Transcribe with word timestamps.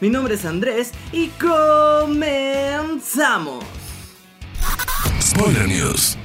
Mi 0.00 0.10
nombre 0.10 0.34
es 0.34 0.44
Andrés 0.44 0.92
y 1.12 1.26
comenzamos. 1.40 2.44
Spoiler 5.20 5.66
News. 5.66 6.16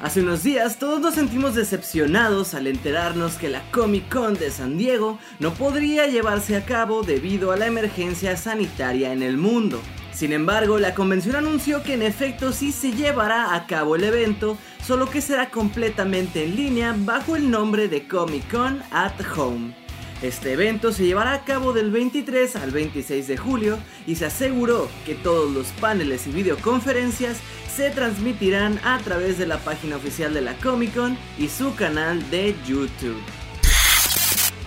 Hace 0.00 0.22
unos 0.22 0.42
días 0.42 0.80
todos 0.80 1.00
nos 1.00 1.14
sentimos 1.14 1.54
decepcionados 1.54 2.54
al 2.54 2.66
enterarnos 2.66 3.34
que 3.34 3.48
la 3.48 3.62
Comic 3.70 4.12
Con 4.12 4.34
de 4.34 4.50
San 4.50 4.76
Diego 4.76 5.20
no 5.38 5.54
podría 5.54 6.08
llevarse 6.08 6.56
a 6.56 6.64
cabo 6.64 7.04
debido 7.04 7.52
a 7.52 7.56
la 7.56 7.66
emergencia 7.66 8.36
sanitaria 8.36 9.12
en 9.12 9.22
el 9.22 9.36
mundo. 9.36 9.80
Sin 10.12 10.32
embargo, 10.32 10.80
la 10.80 10.92
convención 10.94 11.36
anunció 11.36 11.84
que 11.84 11.94
en 11.94 12.02
efecto 12.02 12.50
sí 12.50 12.72
se 12.72 12.90
llevará 12.90 13.54
a 13.54 13.68
cabo 13.68 13.94
el 13.94 14.02
evento, 14.02 14.58
solo 14.84 15.08
que 15.08 15.20
será 15.20 15.50
completamente 15.50 16.42
en 16.42 16.56
línea 16.56 16.96
bajo 16.98 17.36
el 17.36 17.48
nombre 17.48 17.86
de 17.86 18.08
Comic 18.08 18.50
Con 18.50 18.82
at 18.90 19.14
Home. 19.36 19.81
Este 20.22 20.52
evento 20.52 20.92
se 20.92 21.04
llevará 21.04 21.32
a 21.32 21.44
cabo 21.44 21.72
del 21.72 21.90
23 21.90 22.54
al 22.54 22.70
26 22.70 23.26
de 23.26 23.36
julio 23.36 23.78
y 24.06 24.14
se 24.14 24.26
aseguró 24.26 24.88
que 25.04 25.16
todos 25.16 25.50
los 25.50 25.66
paneles 25.80 26.28
y 26.28 26.30
videoconferencias 26.30 27.38
se 27.74 27.90
transmitirán 27.90 28.78
a 28.84 28.98
través 28.98 29.36
de 29.36 29.48
la 29.48 29.58
página 29.58 29.96
oficial 29.96 30.32
de 30.32 30.42
la 30.42 30.54
Comic 30.58 30.94
Con 30.94 31.18
y 31.38 31.48
su 31.48 31.74
canal 31.74 32.30
de 32.30 32.54
YouTube. 32.68 33.20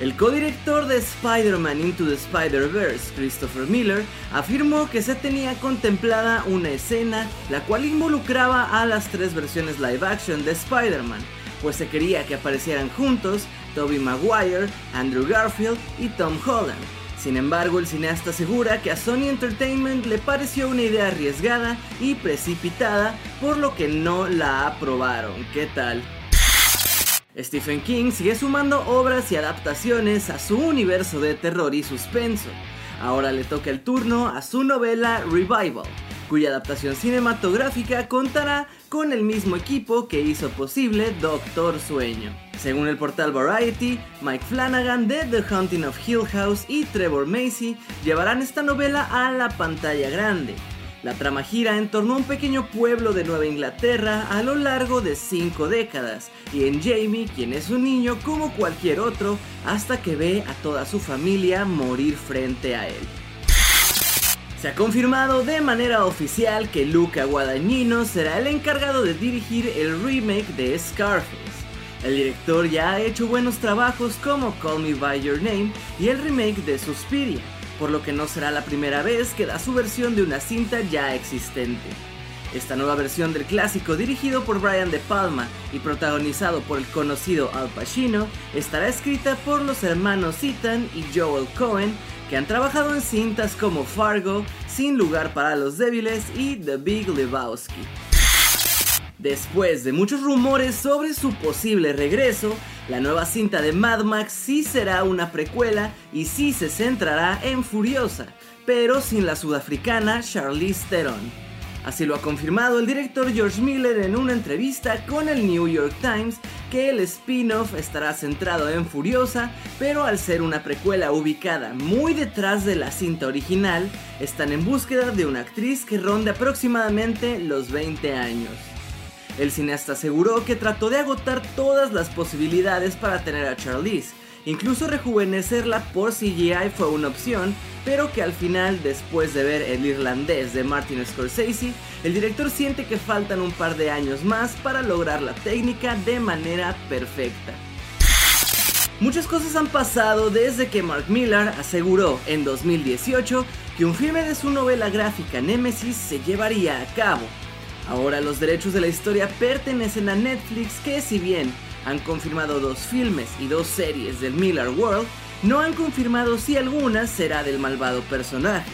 El 0.01 0.17
codirector 0.17 0.87
de 0.87 0.97
Spider-Man 0.97 1.79
Into 1.79 2.05
the 2.05 2.15
Spider-Verse, 2.15 3.13
Christopher 3.15 3.65
Miller, 3.65 4.03
afirmó 4.33 4.89
que 4.89 5.01
se 5.01 5.15
tenía 5.15 5.53
contemplada 5.61 6.43
una 6.47 6.71
escena 6.71 7.29
la 7.49 7.61
cual 7.61 7.85
involucraba 7.85 8.81
a 8.81 8.85
las 8.85 9.07
tres 9.07 9.33
versiones 9.33 9.79
live 9.79 10.05
action 10.05 10.43
de 10.43 10.51
Spider-Man, 10.51 11.21
pues 11.61 11.77
se 11.77 11.87
quería 11.87 12.25
que 12.25 12.35
aparecieran 12.35 12.89
juntos 12.89 13.47
Tobey 13.75 13.99
Maguire, 13.99 14.67
Andrew 14.93 15.27
Garfield 15.27 15.77
y 15.99 16.07
Tom 16.09 16.37
Holland. 16.45 16.79
Sin 17.19 17.37
embargo, 17.37 17.79
el 17.79 17.87
cineasta 17.87 18.29
asegura 18.29 18.81
que 18.81 18.91
a 18.91 18.95
Sony 18.95 19.29
Entertainment 19.29 20.05
le 20.05 20.19
pareció 20.19 20.69
una 20.69 20.83
idea 20.83 21.07
arriesgada 21.07 21.77
y 21.99 22.15
precipitada, 22.15 23.15
por 23.41 23.57
lo 23.57 23.75
que 23.75 23.87
no 23.87 24.27
la 24.27 24.67
aprobaron. 24.67 25.33
¿Qué 25.53 25.65
tal? 25.65 26.03
Stephen 27.37 27.81
King 27.81 28.11
sigue 28.11 28.35
sumando 28.35 28.81
obras 28.87 29.31
y 29.31 29.35
adaptaciones 29.35 30.29
a 30.29 30.39
su 30.39 30.57
universo 30.57 31.19
de 31.19 31.33
terror 31.33 31.73
y 31.75 31.83
suspenso. 31.83 32.49
Ahora 33.01 33.31
le 33.31 33.43
toca 33.43 33.71
el 33.71 33.81
turno 33.81 34.29
a 34.29 34.41
su 34.41 34.63
novela 34.63 35.21
Revival, 35.21 35.87
cuya 36.29 36.49
adaptación 36.49 36.95
cinematográfica 36.95 38.07
contará 38.07 38.67
con 38.87 39.11
el 39.11 39.23
mismo 39.23 39.55
equipo 39.55 40.07
que 40.07 40.21
hizo 40.21 40.49
posible 40.49 41.11
Doctor 41.19 41.79
Sueño. 41.79 42.44
Según 42.59 42.87
el 42.87 42.97
portal 42.97 43.31
Variety, 43.31 43.99
Mike 44.21 44.45
Flanagan 44.45 45.07
de 45.07 45.23
The 45.25 45.43
Haunting 45.53 45.85
of 45.85 45.97
Hill 46.07 46.25
House 46.31 46.65
y 46.67 46.85
Trevor 46.85 47.27
Macy 47.27 47.77
llevarán 48.03 48.41
esta 48.41 48.63
novela 48.63 49.07
a 49.11 49.31
la 49.31 49.49
pantalla 49.49 50.09
grande. 50.09 50.55
La 51.03 51.13
trama 51.13 51.43
gira 51.43 51.77
en 51.77 51.89
torno 51.89 52.15
a 52.15 52.17
un 52.17 52.23
pequeño 52.23 52.65
pueblo 52.71 53.13
de 53.13 53.23
Nueva 53.23 53.45
Inglaterra 53.45 54.25
a 54.31 54.41
lo 54.41 54.55
largo 54.55 55.01
de 55.01 55.15
cinco 55.15 55.67
décadas, 55.67 56.31
y 56.51 56.65
en 56.65 56.81
Jamie, 56.81 57.27
quien 57.35 57.53
es 57.53 57.69
un 57.69 57.83
niño 57.83 58.17
como 58.23 58.51
cualquier 58.53 58.99
otro, 58.99 59.37
hasta 59.67 60.01
que 60.01 60.15
ve 60.15 60.43
a 60.47 60.53
toda 60.63 60.87
su 60.87 60.99
familia 60.99 61.63
morir 61.65 62.15
frente 62.15 62.75
a 62.75 62.87
él. 62.87 62.95
Se 64.59 64.69
ha 64.69 64.73
confirmado 64.73 65.43
de 65.43 65.61
manera 65.61 66.05
oficial 66.05 66.71
que 66.71 66.87
Luca 66.87 67.25
Guadagnino 67.25 68.05
será 68.05 68.39
el 68.39 68.47
encargado 68.47 69.03
de 69.03 69.13
dirigir 69.13 69.71
el 69.77 70.01
remake 70.01 70.47
de 70.55 70.79
Scarface. 70.79 71.54
El 72.05 72.17
director 72.17 72.69
ya 72.69 72.91
ha 72.91 73.01
hecho 73.01 73.25
buenos 73.25 73.57
trabajos 73.57 74.13
como 74.23 74.53
Call 74.59 74.83
Me 74.83 74.93
By 74.93 75.23
Your 75.23 75.41
Name 75.41 75.73
y 75.99 76.09
el 76.09 76.21
remake 76.21 76.63
de 76.63 76.77
Suspiria, 76.77 77.41
por 77.79 77.89
lo 77.89 78.03
que 78.03 78.13
no 78.13 78.27
será 78.27 78.51
la 78.51 78.63
primera 78.63 79.01
vez 79.01 79.33
que 79.33 79.47
da 79.47 79.57
su 79.57 79.73
versión 79.73 80.15
de 80.15 80.21
una 80.21 80.39
cinta 80.39 80.81
ya 80.81 81.15
existente. 81.15 81.81
Esta 82.53 82.75
nueva 82.75 82.93
versión 82.93 83.33
del 83.33 83.43
clásico, 83.45 83.95
dirigido 83.95 84.43
por 84.43 84.61
Brian 84.61 84.91
De 84.91 84.99
Palma 84.99 85.47
y 85.73 85.79
protagonizado 85.79 86.61
por 86.61 86.77
el 86.77 86.85
conocido 86.85 87.49
Al 87.55 87.69
Pacino, 87.69 88.27
estará 88.53 88.87
escrita 88.87 89.35
por 89.37 89.63
los 89.63 89.83
hermanos 89.83 90.43
Ethan 90.43 90.87
y 90.93 91.03
Joel 91.17 91.47
Cohen, 91.57 91.91
que 92.29 92.37
han 92.37 92.45
trabajado 92.45 92.93
en 92.93 93.01
cintas 93.01 93.55
como 93.55 93.83
Fargo, 93.83 94.45
Sin 94.67 94.95
lugar 94.95 95.33
para 95.33 95.55
los 95.55 95.79
débiles 95.79 96.23
y 96.35 96.55
The 96.57 96.77
Big 96.77 97.09
Lebowski. 97.09 97.81
Después 99.25 99.83
de 99.83 99.91
muchos 99.91 100.21
rumores 100.21 100.75
sobre 100.75 101.15
su 101.15 101.33
posible 101.33 101.93
regreso, 101.93 102.55
la 102.87 102.99
nueva 102.99 103.25
cinta 103.25 103.59
de 103.59 103.71
Mad 103.71 104.03
Max 104.03 104.31
sí 104.33 104.61
será 104.61 105.03
una 105.03 105.31
precuela 105.31 105.91
y 106.13 106.25
sí 106.25 106.53
se 106.53 106.69
centrará 106.69 107.39
en 107.41 107.63
Furiosa, 107.63 108.27
pero 108.67 109.01
sin 109.01 109.25
la 109.25 109.35
sudafricana 109.35 110.21
Charlize 110.21 110.85
Theron. 110.91 111.19
Así 111.83 112.05
lo 112.05 112.13
ha 112.13 112.21
confirmado 112.21 112.77
el 112.77 112.85
director 112.85 113.33
George 113.33 113.59
Miller 113.63 113.97
en 114.05 114.15
una 114.15 114.31
entrevista 114.31 115.03
con 115.07 115.27
el 115.27 115.47
New 115.47 115.67
York 115.67 115.95
Times 116.01 116.35
que 116.69 116.91
el 116.91 116.99
spin-off 116.99 117.73
estará 117.73 118.13
centrado 118.13 118.69
en 118.69 118.85
Furiosa, 118.85 119.51
pero 119.79 120.03
al 120.03 120.19
ser 120.19 120.43
una 120.43 120.61
precuela 120.61 121.11
ubicada 121.11 121.73
muy 121.73 122.13
detrás 122.13 122.63
de 122.63 122.75
la 122.75 122.91
cinta 122.91 123.25
original, 123.25 123.89
están 124.19 124.51
en 124.51 124.63
búsqueda 124.63 125.09
de 125.09 125.25
una 125.25 125.39
actriz 125.39 125.83
que 125.83 125.97
ronde 125.97 126.29
aproximadamente 126.29 127.39
los 127.39 127.71
20 127.71 128.13
años. 128.13 128.74
El 129.37 129.51
cineasta 129.51 129.93
aseguró 129.93 130.45
que 130.45 130.55
trató 130.55 130.89
de 130.89 130.99
agotar 130.99 131.41
todas 131.55 131.91
las 131.91 132.09
posibilidades 132.09 132.95
para 132.95 133.23
tener 133.23 133.47
a 133.47 133.57
Charlize, 133.57 134.13
Incluso 134.45 134.85
rejuvenecerla 134.85 135.83
por 135.91 136.13
CGI 136.13 136.69
fue 136.75 136.87
una 136.89 137.07
opción, 137.07 137.55
pero 137.83 138.11
que 138.11 138.21
al 138.21 138.31
final, 138.31 138.81
después 138.83 139.33
de 139.33 139.43
ver 139.43 139.61
El 139.63 139.85
Irlandés 139.85 140.53
de 140.53 140.63
Martin 140.63 141.03
Scorsese, 141.05 141.73
el 142.03 142.13
director 142.13 142.51
siente 142.51 142.85
que 142.85 142.97
faltan 142.97 143.41
un 143.41 143.51
par 143.51 143.75
de 143.75 143.89
años 143.89 144.23
más 144.23 144.51
para 144.57 144.83
lograr 144.83 145.23
la 145.23 145.33
técnica 145.33 145.95
de 146.05 146.19
manera 146.19 146.75
perfecta. 146.89 147.53
Muchas 148.99 149.27
cosas 149.27 149.55
han 149.55 149.67
pasado 149.67 150.29
desde 150.29 150.67
que 150.67 150.83
Mark 150.83 151.05
Millar 151.09 151.49
aseguró 151.59 152.19
en 152.27 152.43
2018 152.45 153.45
que 153.77 153.85
un 153.85 153.95
filme 153.95 154.23
de 154.23 154.35
su 154.35 154.51
novela 154.51 154.89
gráfica 154.89 155.41
Nemesis 155.41 155.97
se 155.97 156.19
llevaría 156.19 156.81
a 156.81 156.85
cabo. 156.93 157.25
Ahora 157.89 158.19
los 158.19 158.39
derechos 158.39 158.73
de 158.73 158.81
la 158.81 158.87
historia 158.87 159.29
pertenecen 159.39 160.09
a 160.09 160.15
Netflix 160.15 160.79
que 160.83 161.01
si 161.01 161.19
bien 161.19 161.53
han 161.85 161.99
confirmado 161.99 162.59
dos 162.59 162.79
filmes 162.79 163.29
y 163.39 163.47
dos 163.47 163.67
series 163.67 164.19
del 164.21 164.33
Miller 164.33 164.69
World, 164.69 165.07
no 165.43 165.59
han 165.59 165.73
confirmado 165.73 166.37
si 166.37 166.57
alguna 166.57 167.05
será 167.05 167.43
del 167.43 167.59
malvado 167.59 168.01
personaje. 168.03 168.71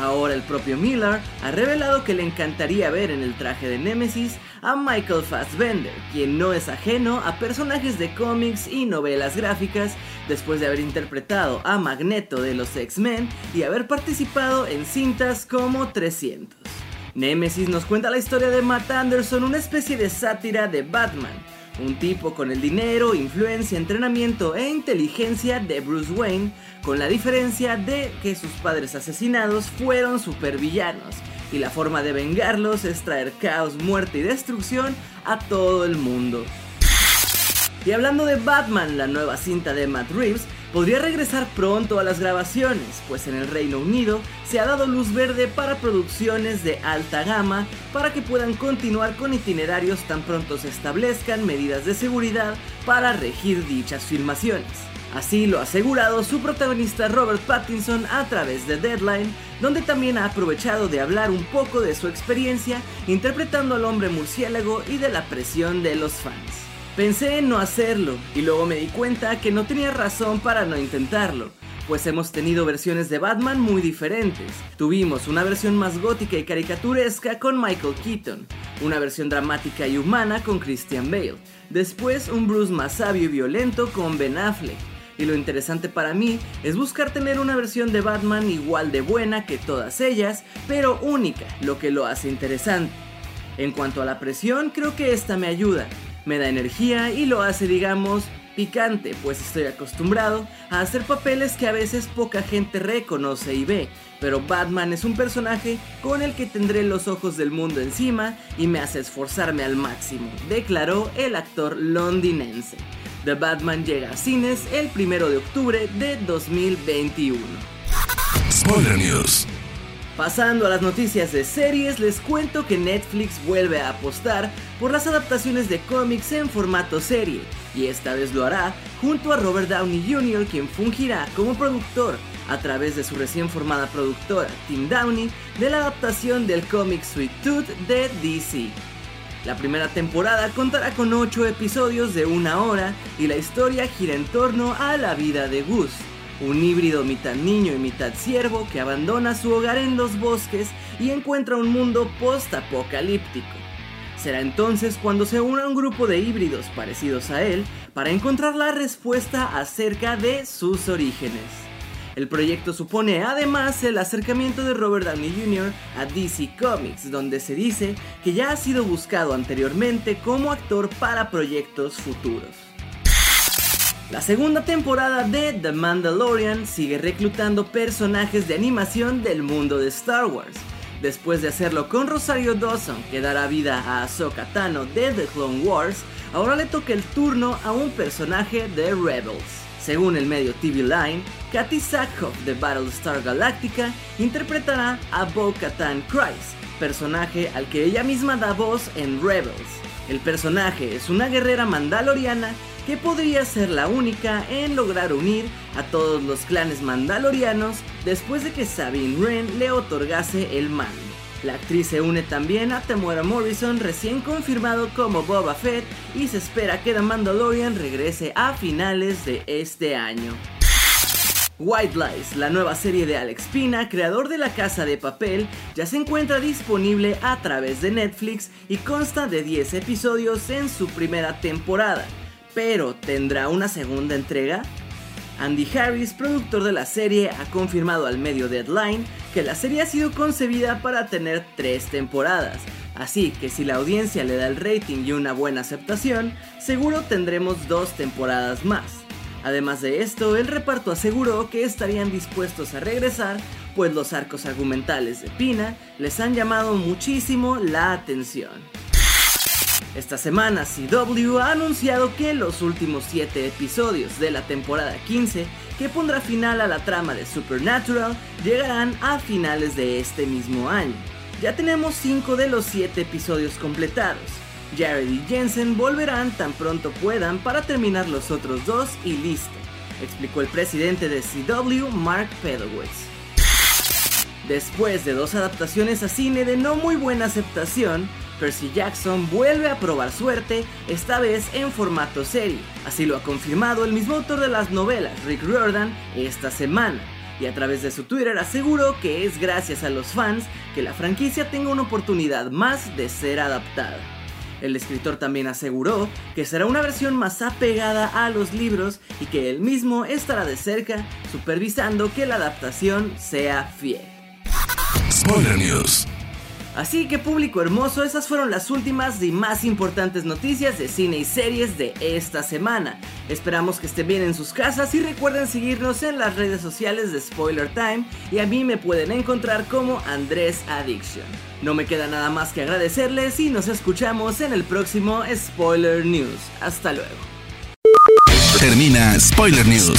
Ahora 0.00 0.34
el 0.34 0.42
propio 0.42 0.76
Miller 0.76 1.20
ha 1.42 1.50
revelado 1.50 2.02
que 2.02 2.14
le 2.14 2.22
encantaría 2.22 2.90
ver 2.90 3.10
en 3.10 3.22
el 3.22 3.34
traje 3.34 3.68
de 3.68 3.78
Nemesis 3.78 4.38
a 4.62 4.74
Michael 4.74 5.22
Fassbender, 5.22 5.92
quien 6.12 6.38
no 6.38 6.52
es 6.52 6.68
ajeno 6.68 7.18
a 7.18 7.36
personajes 7.38 7.98
de 7.98 8.14
cómics 8.14 8.66
y 8.66 8.86
novelas 8.86 9.36
gráficas 9.36 9.94
después 10.28 10.60
de 10.60 10.66
haber 10.66 10.80
interpretado 10.80 11.60
a 11.64 11.78
Magneto 11.78 12.40
de 12.40 12.54
los 12.54 12.74
X-Men 12.74 13.28
y 13.54 13.64
haber 13.64 13.86
participado 13.86 14.66
en 14.66 14.86
cintas 14.86 15.44
como 15.44 15.92
300. 15.92 16.58
Nemesis 17.14 17.68
nos 17.68 17.84
cuenta 17.84 18.08
la 18.08 18.16
historia 18.16 18.48
de 18.48 18.62
Matt 18.62 18.90
Anderson, 18.90 19.44
una 19.44 19.58
especie 19.58 19.98
de 19.98 20.08
sátira 20.08 20.66
de 20.66 20.80
Batman, 20.82 21.32
un 21.78 21.96
tipo 21.96 22.34
con 22.34 22.50
el 22.50 22.62
dinero, 22.62 23.14
influencia, 23.14 23.76
entrenamiento 23.76 24.56
e 24.56 24.70
inteligencia 24.70 25.60
de 25.60 25.80
Bruce 25.80 26.10
Wayne, 26.12 26.52
con 26.82 26.98
la 26.98 27.08
diferencia 27.08 27.76
de 27.76 28.10
que 28.22 28.34
sus 28.34 28.50
padres 28.62 28.94
asesinados 28.94 29.66
fueron 29.66 30.20
supervillanos 30.20 31.16
y 31.52 31.58
la 31.58 31.68
forma 31.68 32.02
de 32.02 32.12
vengarlos 32.12 32.86
es 32.86 33.02
traer 33.02 33.32
caos, 33.38 33.74
muerte 33.74 34.18
y 34.18 34.22
destrucción 34.22 34.96
a 35.26 35.38
todo 35.38 35.84
el 35.84 35.96
mundo. 35.96 36.42
Y 37.84 37.90
hablando 37.90 38.24
de 38.24 38.36
Batman, 38.36 38.96
la 38.96 39.08
nueva 39.08 39.36
cinta 39.36 39.74
de 39.74 39.88
Matt 39.88 40.10
Reeves 40.12 40.46
podría 40.72 41.00
regresar 41.00 41.48
pronto 41.56 41.98
a 41.98 42.04
las 42.04 42.20
grabaciones, 42.20 43.02
pues 43.08 43.26
en 43.26 43.34
el 43.34 43.48
Reino 43.48 43.78
Unido 43.78 44.20
se 44.48 44.60
ha 44.60 44.66
dado 44.66 44.86
luz 44.86 45.12
verde 45.12 45.48
para 45.48 45.76
producciones 45.76 46.62
de 46.62 46.78
alta 46.78 47.24
gama 47.24 47.66
para 47.92 48.12
que 48.12 48.22
puedan 48.22 48.54
continuar 48.54 49.16
con 49.16 49.34
itinerarios 49.34 49.98
tan 50.04 50.22
pronto 50.22 50.58
se 50.58 50.68
establezcan 50.68 51.44
medidas 51.44 51.84
de 51.84 51.94
seguridad 51.94 52.54
para 52.86 53.14
regir 53.14 53.66
dichas 53.66 54.04
filmaciones. 54.04 54.92
Así 55.12 55.46
lo 55.46 55.58
ha 55.58 55.62
asegurado 55.62 56.22
su 56.22 56.40
protagonista 56.40 57.08
Robert 57.08 57.42
Pattinson 57.42 58.06
a 58.06 58.24
través 58.28 58.66
de 58.66 58.78
Deadline, 58.78 59.34
donde 59.60 59.82
también 59.82 60.16
ha 60.16 60.26
aprovechado 60.26 60.88
de 60.88 61.00
hablar 61.00 61.30
un 61.30 61.44
poco 61.46 61.80
de 61.80 61.94
su 61.96 62.06
experiencia 62.06 62.80
interpretando 63.08 63.74
al 63.74 63.84
hombre 63.84 64.08
murciélago 64.08 64.82
y 64.88 64.96
de 64.98 65.10
la 65.10 65.24
presión 65.24 65.82
de 65.82 65.96
los 65.96 66.12
fans. 66.12 66.61
Pensé 66.96 67.38
en 67.38 67.48
no 67.48 67.56
hacerlo 67.56 68.18
y 68.34 68.42
luego 68.42 68.66
me 68.66 68.76
di 68.76 68.88
cuenta 68.88 69.40
que 69.40 69.50
no 69.50 69.64
tenía 69.64 69.90
razón 69.90 70.40
para 70.40 70.66
no 70.66 70.76
intentarlo, 70.76 71.50
pues 71.88 72.06
hemos 72.06 72.32
tenido 72.32 72.66
versiones 72.66 73.08
de 73.08 73.18
Batman 73.18 73.58
muy 73.58 73.80
diferentes. 73.80 74.52
Tuvimos 74.76 75.26
una 75.26 75.42
versión 75.42 75.74
más 75.74 75.98
gótica 75.98 76.36
y 76.36 76.44
caricaturesca 76.44 77.38
con 77.38 77.58
Michael 77.58 77.94
Keaton, 78.04 78.46
una 78.82 78.98
versión 78.98 79.30
dramática 79.30 79.88
y 79.88 79.96
humana 79.96 80.42
con 80.42 80.58
Christian 80.58 81.10
Bale, 81.10 81.36
después 81.70 82.28
un 82.28 82.46
Bruce 82.46 82.70
más 82.70 82.96
sabio 82.96 83.22
y 83.22 83.28
violento 83.28 83.90
con 83.92 84.18
Ben 84.18 84.36
Affleck, 84.36 84.76
y 85.16 85.24
lo 85.24 85.34
interesante 85.34 85.88
para 85.88 86.12
mí 86.12 86.38
es 86.62 86.76
buscar 86.76 87.10
tener 87.10 87.40
una 87.40 87.56
versión 87.56 87.90
de 87.90 88.02
Batman 88.02 88.50
igual 88.50 88.92
de 88.92 89.00
buena 89.00 89.46
que 89.46 89.56
todas 89.56 90.02
ellas, 90.02 90.44
pero 90.68 91.00
única, 91.00 91.46
lo 91.62 91.78
que 91.78 91.90
lo 91.90 92.04
hace 92.04 92.28
interesante. 92.28 92.92
En 93.56 93.70
cuanto 93.70 94.02
a 94.02 94.06
la 94.06 94.18
presión, 94.18 94.70
creo 94.70 94.96
que 94.96 95.12
esta 95.12 95.36
me 95.36 95.46
ayuda, 95.46 95.86
me 96.24 96.38
da 96.38 96.48
energía 96.48 97.10
y 97.12 97.26
lo 97.26 97.42
hace, 97.42 97.66
digamos, 97.66 98.24
picante, 98.56 99.14
pues 99.22 99.40
estoy 99.40 99.64
acostumbrado 99.64 100.46
a 100.70 100.80
hacer 100.80 101.02
papeles 101.02 101.52
que 101.52 101.66
a 101.66 101.72
veces 101.72 102.06
poca 102.06 102.42
gente 102.42 102.78
reconoce 102.78 103.54
y 103.54 103.64
ve, 103.64 103.88
pero 104.20 104.40
Batman 104.40 104.92
es 104.92 105.04
un 105.04 105.16
personaje 105.16 105.78
con 106.02 106.22
el 106.22 106.34
que 106.34 106.46
tendré 106.46 106.82
los 106.82 107.08
ojos 107.08 107.36
del 107.36 107.50
mundo 107.50 107.80
encima 107.80 108.36
y 108.58 108.66
me 108.66 108.80
hace 108.80 109.00
esforzarme 109.00 109.64
al 109.64 109.76
máximo, 109.76 110.30
declaró 110.48 111.10
el 111.16 111.36
actor 111.36 111.76
londinense. 111.76 112.76
The 113.24 113.34
Batman 113.34 113.84
llega 113.84 114.10
a 114.10 114.16
cines 114.16 114.66
el 114.72 114.90
1 114.94 115.28
de 115.28 115.36
octubre 115.36 115.88
de 115.98 116.16
2021. 116.16 117.38
Spoiler 118.50 118.98
News. 118.98 119.46
Pasando 120.16 120.66
a 120.66 120.68
las 120.68 120.82
noticias 120.82 121.32
de 121.32 121.42
series, 121.42 121.98
les 121.98 122.20
cuento 122.20 122.66
que 122.66 122.76
Netflix 122.76 123.42
vuelve 123.46 123.80
a 123.80 123.88
apostar 123.88 124.50
por 124.78 124.90
las 124.90 125.06
adaptaciones 125.06 125.70
de 125.70 125.80
cómics 125.80 126.32
en 126.32 126.50
formato 126.50 127.00
serie, 127.00 127.40
y 127.74 127.86
esta 127.86 128.12
vez 128.12 128.34
lo 128.34 128.44
hará 128.44 128.74
junto 129.00 129.32
a 129.32 129.38
Robert 129.38 129.68
Downey 129.68 130.04
Jr., 130.06 130.44
quien 130.44 130.68
fungirá 130.68 131.26
como 131.34 131.54
productor 131.54 132.18
a 132.50 132.58
través 132.58 132.94
de 132.94 133.04
su 133.04 133.14
recién 133.14 133.48
formada 133.48 133.86
productora 133.86 134.50
Tim 134.68 134.86
Downey 134.86 135.30
de 135.58 135.70
la 135.70 135.78
adaptación 135.78 136.46
del 136.46 136.62
cómic 136.66 137.02
Sweet 137.04 137.32
Tooth 137.42 137.68
de 137.88 138.10
DC. 138.22 138.68
La 139.46 139.56
primera 139.56 139.88
temporada 139.88 140.50
contará 140.50 140.90
con 140.90 141.14
8 141.14 141.46
episodios 141.46 142.14
de 142.14 142.26
una 142.26 142.62
hora 142.62 142.92
y 143.18 143.28
la 143.28 143.36
historia 143.36 143.88
gira 143.88 144.14
en 144.14 144.26
torno 144.26 144.74
a 144.78 144.98
la 144.98 145.14
vida 145.14 145.48
de 145.48 145.62
Gus, 145.62 145.90
un 146.42 146.62
híbrido 146.62 147.04
mitad 147.04 147.34
niño 147.34 147.72
y 147.72 147.78
mitad 147.78 148.12
ciervo 148.14 148.66
que 148.72 148.80
abandona 148.80 149.34
su 149.34 149.52
hogar 149.52 149.78
en 149.78 149.96
los 149.96 150.18
bosques 150.18 150.68
y 150.98 151.10
encuentra 151.10 151.56
un 151.56 151.68
mundo 151.68 152.10
post-apocalíptico. 152.18 153.46
Será 154.16 154.40
entonces 154.40 154.98
cuando 155.02 155.26
se 155.26 155.40
una 155.40 155.66
un 155.66 155.74
grupo 155.74 156.06
de 156.06 156.18
híbridos 156.18 156.66
parecidos 156.76 157.30
a 157.30 157.42
él 157.42 157.64
para 157.94 158.10
encontrar 158.10 158.54
la 158.54 158.72
respuesta 158.72 159.58
acerca 159.58 160.16
de 160.16 160.46
sus 160.46 160.88
orígenes. 160.88 161.42
El 162.14 162.28
proyecto 162.28 162.72
supone 162.72 163.22
además 163.22 163.82
el 163.84 163.96
acercamiento 163.96 164.62
de 164.64 164.74
Robert 164.74 165.06
Downey 165.06 165.32
Jr. 165.32 165.72
a 165.98 166.04
DC 166.04 166.54
Comics, 166.60 167.10
donde 167.10 167.40
se 167.40 167.54
dice 167.54 167.94
que 168.22 168.34
ya 168.34 168.50
ha 168.50 168.56
sido 168.56 168.84
buscado 168.84 169.32
anteriormente 169.32 170.18
como 170.18 170.52
actor 170.52 170.90
para 171.00 171.30
proyectos 171.30 171.94
futuros. 171.94 172.71
La 174.10 174.20
segunda 174.20 174.64
temporada 174.64 175.24
de 175.24 175.54
The 175.54 175.72
Mandalorian 175.72 176.66
sigue 176.66 176.98
reclutando 176.98 177.66
personajes 177.66 178.46
de 178.46 178.54
animación 178.54 179.22
del 179.22 179.42
mundo 179.42 179.78
de 179.78 179.88
Star 179.88 180.26
Wars. 180.26 180.56
Después 181.00 181.40
de 181.40 181.48
hacerlo 181.48 181.88
con 181.88 182.06
Rosario 182.06 182.54
Dawson, 182.54 183.02
que 183.10 183.20
dará 183.20 183.46
vida 183.46 183.80
a 183.80 184.02
Ahsoka 184.02 184.44
Tano 184.52 184.84
de 184.84 185.12
The 185.12 185.26
Clone 185.26 185.64
Wars, 185.64 186.04
ahora 186.34 186.56
le 186.56 186.66
toca 186.66 186.92
el 186.92 187.02
turno 187.02 187.58
a 187.64 187.72
un 187.72 187.90
personaje 187.90 188.68
de 188.68 188.94
Rebels. 188.94 189.62
Según 189.80 190.16
el 190.16 190.26
medio 190.26 190.52
TV 190.54 190.82
Line, 190.82 191.22
Katy 191.52 191.80
Sackhoff 191.80 192.38
de 192.44 192.54
Battlestar 192.54 193.22
Galactica 193.22 193.92
interpretará 194.18 194.98
a 195.10 195.24
Bo-Katan 195.24 196.02
Kryze, 196.02 196.54
personaje 196.78 197.50
al 197.54 197.66
que 197.66 197.84
ella 197.84 198.04
misma 198.04 198.36
da 198.36 198.52
voz 198.52 198.90
en 198.94 199.20
Rebels. 199.20 199.80
El 200.08 200.20
personaje 200.20 200.94
es 200.94 201.08
una 201.08 201.28
guerrera 201.28 201.64
mandaloriana 201.64 202.52
que 202.86 202.96
podría 202.96 203.44
ser 203.44 203.70
la 203.70 203.88
única 203.88 204.44
en 204.50 204.76
lograr 204.76 205.12
unir 205.12 205.46
a 205.76 205.82
todos 205.84 206.22
los 206.22 206.40
clanes 206.40 206.82
mandalorianos 206.82 207.78
después 208.04 208.44
de 208.44 208.52
que 208.52 208.66
Sabine 208.66 209.16
Wren 209.16 209.58
le 209.58 209.70
otorgase 209.70 210.58
el 210.58 210.68
mando. 210.68 211.00
La 211.42 211.54
actriz 211.54 211.88
se 211.88 212.00
une 212.00 212.22
también 212.22 212.70
a 212.70 212.80
Temuera 212.82 213.24
Morrison, 213.24 213.80
recién 213.80 214.20
confirmado 214.20 214.88
como 214.94 215.22
Boba 215.22 215.54
Fett, 215.54 215.84
y 216.14 216.28
se 216.28 216.38
espera 216.38 216.82
que 216.82 216.94
The 216.94 217.00
Mandalorian 217.00 217.76
regrese 217.76 218.32
a 218.36 218.52
finales 218.54 219.24
de 219.24 219.42
este 219.46 219.96
año. 219.96 220.32
White 221.58 221.96
Lies, 221.96 222.36
la 222.36 222.48
nueva 222.48 222.74
serie 222.74 223.06
de 223.06 223.16
Alex 223.16 223.44
Pina, 223.52 223.88
creador 223.88 224.28
de 224.28 224.38
La 224.38 224.54
Casa 224.54 224.84
de 224.84 224.96
Papel, 224.96 225.48
ya 225.74 225.86
se 225.86 225.96
encuentra 225.96 226.40
disponible 226.40 227.16
a 227.22 227.40
través 227.42 227.80
de 227.82 227.90
Netflix 227.90 228.50
y 228.68 228.76
consta 228.78 229.26
de 229.26 229.42
10 229.42 229.74
episodios 229.74 230.48
en 230.50 230.68
su 230.68 230.86
primera 230.88 231.40
temporada. 231.40 232.06
Pero, 232.54 232.94
¿tendrá 232.94 233.48
una 233.48 233.68
segunda 233.68 234.14
entrega? 234.14 234.62
Andy 235.38 235.66
Harris, 235.76 236.12
productor 236.12 236.62
de 236.62 236.72
la 236.72 236.86
serie, 236.86 237.30
ha 237.30 237.50
confirmado 237.50 238.06
al 238.06 238.18
medio 238.18 238.48
Deadline 238.48 239.04
que 239.32 239.42
la 239.42 239.54
serie 239.54 239.82
ha 239.82 239.86
sido 239.86 240.12
concebida 240.12 240.82
para 240.82 241.06
tener 241.06 241.44
tres 241.56 241.86
temporadas, 241.86 242.58
así 242.94 243.32
que 243.40 243.48
si 243.48 243.64
la 243.64 243.76
audiencia 243.76 244.24
le 244.24 244.36
da 244.36 244.46
el 244.46 244.56
rating 244.56 245.04
y 245.04 245.12
una 245.12 245.32
buena 245.32 245.62
aceptación, 245.62 246.34
seguro 246.60 247.00
tendremos 247.00 247.66
dos 247.66 247.92
temporadas 247.92 248.64
más. 248.64 248.84
Además 249.42 249.80
de 249.80 250.02
esto, 250.02 250.36
el 250.36 250.46
reparto 250.46 250.92
aseguró 250.92 251.50
que 251.50 251.64
estarían 251.64 252.12
dispuestos 252.12 252.74
a 252.74 252.80
regresar, 252.80 253.38
pues 253.74 253.92
los 253.94 254.12
arcos 254.12 254.46
argumentales 254.46 255.22
de 255.22 255.30
Pina 255.30 255.76
les 255.98 256.20
han 256.20 256.34
llamado 256.34 256.74
muchísimo 256.74 257.56
la 257.56 257.92
atención. 257.92 258.81
Esta 259.94 260.16
semana 260.16 260.64
CW 260.64 261.38
ha 261.38 261.52
anunciado 261.52 262.16
que 262.16 262.32
los 262.32 262.62
últimos 262.62 263.04
7 263.10 263.46
episodios 263.46 264.18
de 264.18 264.30
la 264.30 264.40
temporada 264.40 264.96
15, 265.06 265.44
que 265.78 265.90
pondrá 265.90 266.22
final 266.22 266.62
a 266.62 266.66
la 266.66 266.78
trama 266.78 267.12
de 267.12 267.26
Supernatural, 267.26 268.16
llegarán 268.42 268.96
a 269.02 269.18
finales 269.18 269.76
de 269.76 270.00
este 270.00 270.24
mismo 270.24 270.70
año. 270.70 270.94
Ya 271.42 271.56
tenemos 271.56 271.94
5 271.96 272.36
de 272.36 272.48
los 272.48 272.64
7 272.64 273.02
episodios 273.02 273.54
completados. 273.54 274.22
Jared 274.78 275.10
y 275.10 275.18
Jensen 275.28 275.76
volverán 275.76 276.30
tan 276.30 276.54
pronto 276.54 276.90
puedan 277.02 277.36
para 277.38 277.60
terminar 277.60 278.08
los 278.08 278.30
otros 278.30 278.64
dos 278.64 278.88
y 279.04 279.12
listo, 279.18 279.50
explicó 280.02 280.40
el 280.40 280.48
presidente 280.48 281.10
de 281.10 281.20
CW, 281.20 281.88
Mark 281.88 282.30
Pedowitz. 282.42 283.12
Después 284.48 285.04
de 285.04 285.12
dos 285.12 285.34
adaptaciones 285.34 286.02
a 286.02 286.08
cine 286.08 286.46
de 286.46 286.56
no 286.56 286.76
muy 286.76 286.96
buena 286.96 287.26
aceptación, 287.26 288.08
Percy 288.42 288.72
Jackson 288.74 289.30
vuelve 289.30 289.70
a 289.70 289.78
probar 289.78 290.10
suerte, 290.10 290.64
esta 290.88 291.20
vez 291.20 291.48
en 291.54 291.70
formato 291.70 292.24
serie. 292.24 292.58
Así 292.84 293.06
lo 293.06 293.16
ha 293.16 293.22
confirmado 293.22 293.84
el 293.84 293.92
mismo 293.92 294.16
autor 294.16 294.40
de 294.40 294.48
las 294.48 294.72
novelas, 294.72 295.12
Rick 295.24 295.44
Riordan, 295.44 295.96
esta 296.16 296.50
semana. 296.50 297.00
Y 297.38 297.46
a 297.46 297.54
través 297.54 297.82
de 297.82 297.92
su 297.92 298.02
Twitter 298.02 298.36
aseguró 298.36 298.98
que 299.00 299.24
es 299.24 299.38
gracias 299.38 299.84
a 299.84 299.90
los 299.90 300.08
fans 300.08 300.46
que 300.74 300.82
la 300.82 300.92
franquicia 300.92 301.52
tenga 301.52 301.70
una 301.70 301.82
oportunidad 301.82 302.50
más 302.50 302.96
de 302.96 303.08
ser 303.08 303.38
adaptada. 303.38 304.00
El 304.60 304.74
escritor 304.74 305.18
también 305.18 305.46
aseguró 305.46 306.08
que 306.34 306.44
será 306.44 306.66
una 306.66 306.82
versión 306.82 307.14
más 307.14 307.42
apegada 307.42 308.08
a 308.08 308.28
los 308.30 308.52
libros 308.54 308.98
y 309.20 309.26
que 309.26 309.50
él 309.50 309.60
mismo 309.60 310.04
estará 310.04 310.44
de 310.44 310.56
cerca 310.56 311.06
supervisando 311.30 312.12
que 312.12 312.26
la 312.26 312.34
adaptación 312.34 313.12
sea 313.18 313.72
fiel. 313.78 314.02
Spoiler 315.12 315.56
News. 315.56 316.08
Así 316.74 317.06
que 317.06 317.18
público 317.18 317.60
hermoso, 317.60 318.02
esas 318.02 318.28
fueron 318.28 318.50
las 318.50 318.70
últimas 318.70 319.22
y 319.22 319.30
más 319.30 319.64
importantes 319.64 320.24
noticias 320.24 320.78
de 320.78 320.88
cine 320.88 321.18
y 321.18 321.24
series 321.24 321.76
de 321.76 321.92
esta 322.00 322.42
semana. 322.42 322.98
Esperamos 323.28 323.78
que 323.78 323.86
estén 323.86 324.08
bien 324.08 324.22
en 324.22 324.34
sus 324.34 324.52
casas 324.54 324.94
y 324.94 325.00
recuerden 325.00 325.46
seguirnos 325.46 326.02
en 326.02 326.18
las 326.18 326.36
redes 326.36 326.62
sociales 326.62 327.12
de 327.12 327.20
Spoiler 327.20 327.68
Time 327.74 328.04
y 328.30 328.38
a 328.38 328.46
mí 328.46 328.64
me 328.64 328.78
pueden 328.78 329.12
encontrar 329.12 329.66
como 329.66 330.00
Andrés 330.06 330.62
Addiction. 330.68 331.26
No 331.60 331.74
me 331.74 331.84
queda 331.84 332.06
nada 332.06 332.30
más 332.30 332.52
que 332.52 332.62
agradecerles 332.62 333.38
y 333.38 333.50
nos 333.50 333.68
escuchamos 333.68 334.40
en 334.40 334.52
el 334.52 334.64
próximo 334.64 335.22
Spoiler 335.34 336.06
News. 336.06 336.40
Hasta 336.60 336.92
luego. 336.92 337.10
Termina 338.58 339.18
Spoiler 339.20 339.66
News 339.66 339.98